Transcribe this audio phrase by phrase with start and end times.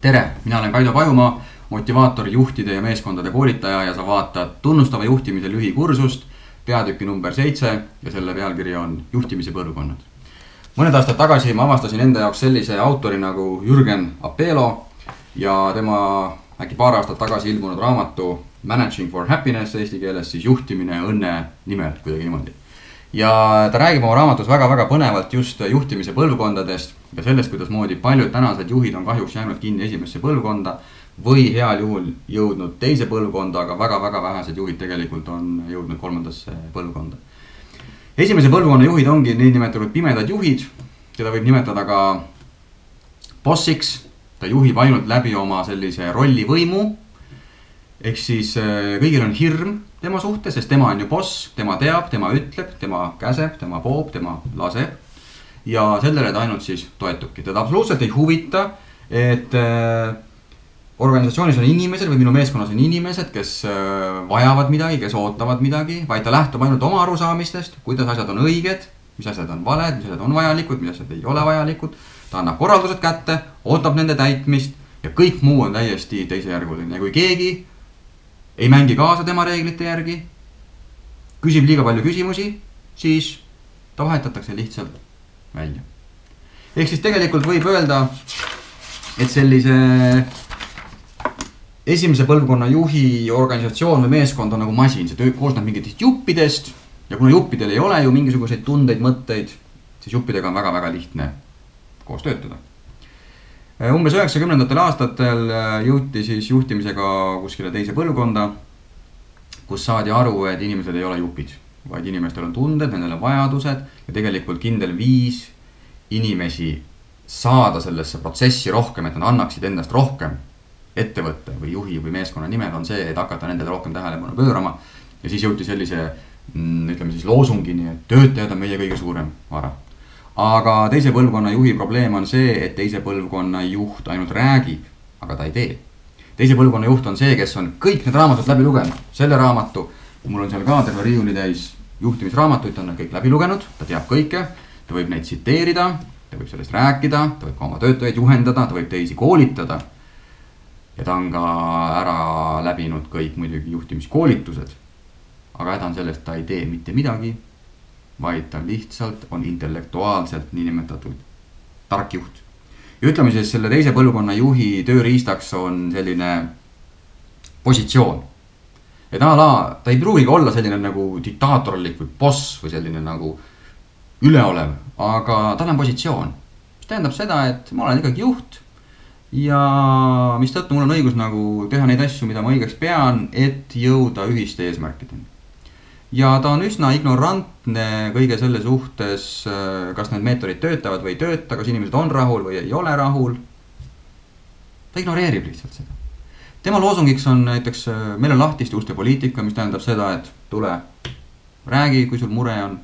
[0.00, 5.48] tere, mina olen Kaido Pajumaa, motivaator, juhtide ja meeskondade koolitaja ja sa vaatad tunnustava juhtimise
[5.48, 6.22] lühikursust,
[6.66, 10.06] peatüki number seitse ja selle pealkiri on juhtimise põlvkonnad.
[10.76, 14.86] mõned aastad tagasi ma avastasin enda jaoks sellise autori nagu Jürgen Apelo
[15.36, 21.00] ja tema äkki paar aastat tagasi ilmunud raamatu Managing for happiness eesti keeles siis juhtimine
[21.00, 22.52] õnne nimel, kuidagi niimoodi
[23.12, 28.70] ja ta räägib oma raamatus väga-väga põnevalt just juhtimise põlvkondadest ja sellest, kuidasmoodi paljud tänased
[28.70, 30.78] juhid on kahjuks jäänud kinni esimesse põlvkonda.
[31.24, 37.16] või heal juhul jõudnud teise põlvkonda, aga väga-väga vähesed juhid tegelikult on jõudnud kolmandasse põlvkonda.
[38.18, 40.64] esimese põlvkonna juhid ongi niinimetatud pimedad juhid,
[41.16, 42.24] keda võib nimetada ka
[43.44, 44.06] bossiks.
[44.38, 46.96] ta juhib ainult läbi oma sellise rollivõimu.
[48.00, 52.08] ehk siis äh, kõigil on hirm tema suhtes, sest tema on ju boss, tema teab,
[52.10, 54.96] tema ütleb, tema käseb, tema poob, tema laseb.
[55.66, 58.70] ja sellele ta ainult siis toetubki, teda absoluutselt ei huvita,
[59.10, 60.14] et äh,
[60.98, 66.00] organisatsioonis on inimesed või minu meeskonnas on inimesed, kes äh, vajavad midagi, kes ootavad midagi,
[66.08, 68.88] vaid ta lähtub ainult oma arusaamistest, kuidas asjad on õiged,
[69.20, 71.96] mis asjad on valed, mis asjad on vajalikud, mis asjad ei ole vajalikud.
[72.30, 77.10] ta annab korraldused kätte, ootab nende täitmist ja kõik muu on täiesti teisejärguline ja kui
[77.12, 77.50] keegi
[78.60, 80.18] ei mängi kaasa tema reeglite järgi,
[81.40, 82.50] küsib liiga palju küsimusi,
[82.96, 83.38] siis
[83.96, 84.92] ta vahetatakse lihtsalt
[85.54, 85.80] välja.
[86.76, 88.02] ehk siis tegelikult võib öelda,
[89.16, 89.78] et sellise
[91.86, 96.72] esimese põlvkonna juhi organisatsioon või meeskond on nagu masin, see töö koosneb mingitest juppidest.
[97.10, 99.48] ja kuna juppidel ei ole ju mingisuguseid tundeid, mõtteid,
[100.00, 101.32] siis juppidega on väga-väga lihtne
[102.04, 102.60] koos töötada
[103.88, 107.06] umbes üheksakümnendatel aastatel äh, jõuti siis juhtimisega
[107.40, 108.50] kuskile teise põlvkonda,
[109.70, 111.54] kus saadi aru, et inimesed ei ole jupid,
[111.88, 115.46] vaid inimestel on tunded, nendel on vajadused ja tegelikult kindel viis
[116.12, 116.74] inimesi
[117.30, 120.36] saada sellesse protsessi rohkem, et nad annaksid endast rohkem
[121.00, 124.76] ettevõtte või juhi või meeskonna nimel on see, et hakata nendele rohkem tähelepanu pöörama.
[125.22, 126.10] ja siis jõuti sellise,
[126.52, 129.72] mm, ütleme siis loosungini, et töötajad on meie kõige suurem vara
[130.40, 134.86] aga teise põlvkonna juhi probleem on see, et teise põlvkonna juht ainult räägib,
[135.20, 135.78] aga ta ei tee.
[136.36, 139.84] teise põlvkonna juht on see, kes on kõik need raamatud läbi lugenud, selle raamatu,
[140.28, 141.66] mul on seal ka terve riiulitäis
[142.00, 144.46] juhtimisraamatuid, ta on need kõik läbi lugenud, ta teab kõike,
[144.88, 145.90] ta võib neid tsiteerida,
[146.30, 149.80] ta võib sellest rääkida, ta võib ka oma töötajaid juhendada, ta võib teisi koolitada.
[150.96, 151.44] ja ta on ka
[152.00, 152.16] ära
[152.64, 154.72] läbinud kõik muidugi juhtimiskoolitused.
[155.60, 157.36] aga häda on selles, et ta ei tee mitte midagi
[158.22, 161.14] vaid ta lihtsalt on intellektuaalselt niinimetatud
[161.88, 162.40] tark juht.
[163.02, 166.30] ja ütleme siis selle teise põlvkonna juhi tööriistaks on selline
[167.64, 168.22] positsioon.
[169.12, 173.38] et a la ta ei pruugigi olla selline nagu diktaatorlik või boss või selline nagu
[174.22, 176.34] üleolev, aga tal on positsioon.
[176.78, 178.60] mis tähendab seda, et ma olen ikkagi juht
[179.32, 179.58] ja
[180.42, 184.66] mistõttu mul on õigus nagu teha neid asju, mida ma õigeks pean, et jõuda ühiste
[184.66, 185.29] eesmärkideni
[186.12, 191.20] ja ta on üsna ignorantne kõige selle suhtes, äh, kas need meetodid töötavad või ei
[191.20, 193.36] tööta, kas inimesed on rahul või ei ole rahul.
[194.92, 195.92] ta ignoreerib lihtsalt seda.
[196.62, 200.80] tema loosungiks on näiteks, äh, meil on lahtiste uste poliitika, mis tähendab seda, et tule,
[201.66, 202.78] räägi, kui sul mure on.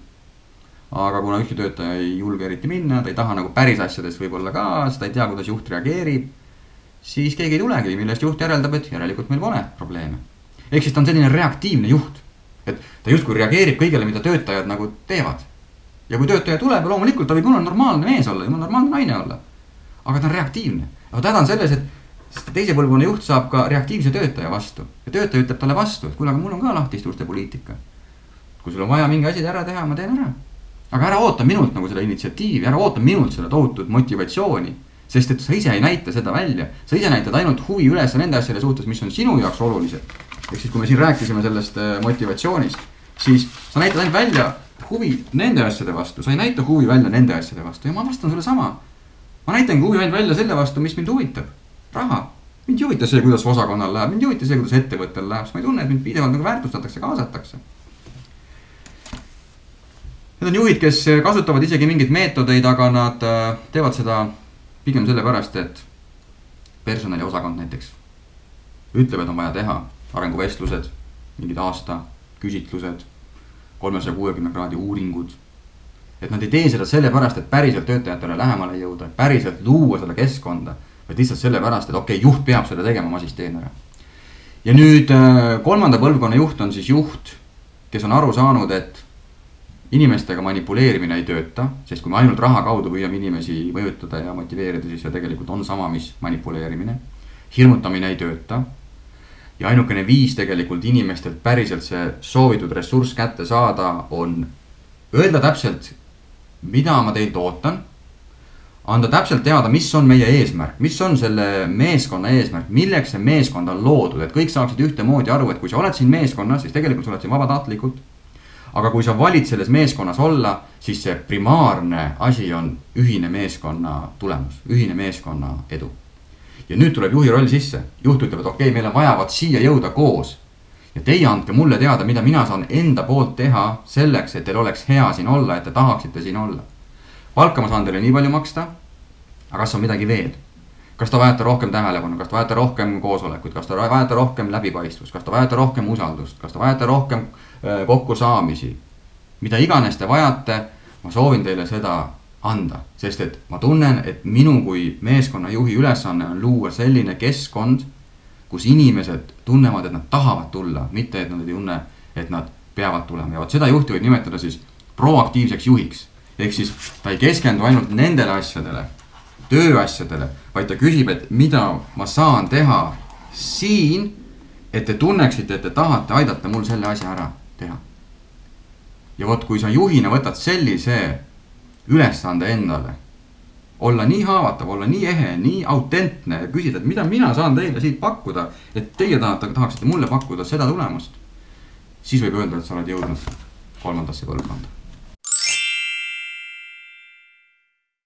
[0.93, 4.53] aga kuna ükski töötaja ei julge eriti minna, ta ei taha nagu päris asjades võib-olla
[4.53, 6.28] ka, sest ta ei tea, kuidas juht reageerib.
[7.03, 10.16] siis keegi ei tulegi, millest juht järeldab, et järelikult meil pole probleeme.
[10.70, 12.25] ehk siis ta on selline reaktiivne juht
[12.66, 15.44] et ta justkui reageerib kõigele, mida töötajad nagu teevad.
[16.09, 19.38] ja kui töötaja tuleb loomulikult ta võib jumala normaalne mees olla, jumala normaalne naine olla.
[20.04, 24.10] aga ta on reaktiivne, aga häda on selles, et teise põlvkonna juht saab ka reaktiivse
[24.10, 27.25] töötaja vastu ja töötaja ütleb talle vastu, et kuule, aga mul on ka lahtiste uste
[27.25, 27.75] poliitika.
[28.62, 30.32] kui sul on vaja mingi asi ära teha, ma teen ära.
[30.91, 34.75] aga ära oota minult nagu seda initsiatiivi, ära oota minult seda tohutut motivatsiooni
[35.09, 38.37] sest et sa ise ei näita seda välja, sa ise näitad ainult huvi üles nende
[38.37, 42.01] asjade suhtes, mis on sinu jaoks olulised ehk siis, kui me siin rääkisime sellest äh,
[42.03, 42.79] motivatsioonist,
[43.19, 44.53] siis sa näitad ainult välja
[44.91, 48.31] huvi nende asjade vastu, sa ei näita huvi välja nende asjade vastu ja ma vastan
[48.31, 48.81] sulle sama.
[49.47, 51.45] ma näitangi huvi ainult välja selle vastu, mis mind huvitab,
[51.93, 52.31] raha.
[52.67, 55.55] mind ei huvita see, kuidas osakonnal läheb, mind ei huvita see, kuidas ettevõttel läheb, sest
[55.55, 57.59] ma ei tunne, et mind pidevalt nagu väärtustatakse, kaasatakse.
[60.41, 64.26] Need on juhid, kes kasutavad isegi mingeid meetodeid, aga nad äh, teevad seda
[64.85, 65.85] pigem sellepärast, et
[66.85, 67.91] personaliosakond näiteks
[68.94, 69.81] ütleb, et on vaja teha
[70.17, 70.89] arenguvestlused,
[71.39, 72.01] mingid aasta
[72.41, 73.05] küsitlused,
[73.79, 75.31] kolmesaja kuuekümne kraadi uuringud.
[76.23, 80.73] et nad ei tee seda sellepärast, et päriselt töötajatele lähemale jõuda, päriselt luua seda keskkonda,
[81.09, 83.69] vaid lihtsalt sellepärast, et okei okay,, juht peab seda tegema, ma siis teen ära.
[84.65, 87.37] ja nüüd äh, kolmanda põlvkonna juht on siis juht,
[87.91, 89.05] kes on aru saanud, et
[89.95, 94.89] inimestega manipuleerimine ei tööta, sest kui me ainult raha kaudu püüame inimesi mõjutada ja motiveerida,
[94.91, 96.99] siis see tegelikult on sama, mis manipuleerimine.
[97.57, 98.63] hirmutamine ei tööta.
[99.61, 104.47] Ja ainukene viis tegelikult inimestelt päriselt see soovitud ressurss kätte saada, on
[105.14, 105.93] öelda täpselt,
[106.62, 107.82] mida ma teilt ootan
[108.87, 113.69] anda täpselt teada, mis on meie eesmärk, mis on selle meeskonna eesmärk, milleks see meeskond
[113.69, 117.08] on loodud, et kõik saaksid ühtemoodi aru, et kui sa oled siin meeskonnas, siis tegelikult
[117.08, 117.99] sa oled siin vabatahtlikult
[118.76, 124.61] aga kui sa valid selles meeskonnas olla, siis see primaarne asi on ühine meeskonna tulemus,
[124.69, 125.91] ühine meeskonna edu.
[126.69, 129.31] Ja nüüd tuleb juhi roll sisse, juht ütleb, et okei okay,, meil on vaja vot
[129.31, 130.38] siia jõuda koos.
[130.94, 134.88] ja teie andke mulle teada, mida mina saan enda poolt teha selleks, et teil oleks
[134.88, 136.62] hea siin olla, et te tahaksite siin olla.
[137.35, 138.67] palka ma saan teile nii palju maksta.
[139.50, 140.31] aga kas on midagi veel?
[140.97, 145.12] kas te vajate rohkem tähelepanu, kas te vajate rohkem koosolekuid, kas te vajate rohkem läbipaistvust,
[145.12, 147.26] kas te vajate rohkem usaldust, kas te vajate rohkem
[147.64, 148.76] Äh, kokkusaamisi.
[149.41, 150.64] mida iganes te vajate,
[151.03, 152.08] ma soovin teile seda
[152.50, 157.84] anda, sest et ma tunnen, et minu kui meeskonnajuhi ülesanne on luua selline keskkond,
[158.48, 161.81] kus inimesed tunnevad, et nad tahavad tulla, mitte et nad ei tunne,
[162.16, 164.60] et nad peavad tulema ja vot seda juhti võib nimetada siis
[164.96, 166.06] proaktiivseks juhiks.
[166.38, 166.72] ehk siis
[167.02, 168.84] ta ei keskendu ainult nendele asjadele,
[169.48, 172.96] tööasjadele, vaid ta küsib, et mida ma saan teha
[173.32, 174.10] siin,
[174.72, 177.76] et te tunneksite, et te tahate aidata mul selle asja ära teha.
[179.19, 181.19] ja vot, kui sa juhina võtad sellise
[181.88, 182.94] ülesande endale,
[183.81, 187.81] olla nii haavatav, olla nii ehe, nii autentne ja küsida, et mida mina saan teile
[187.81, 191.11] siit pakkuda, et teie tahate, tahaksite mulle pakkuda seda tulemust.
[192.03, 193.31] siis võib öelda, et sa oled jõudnud
[193.83, 194.77] kolmandasse põlvkonda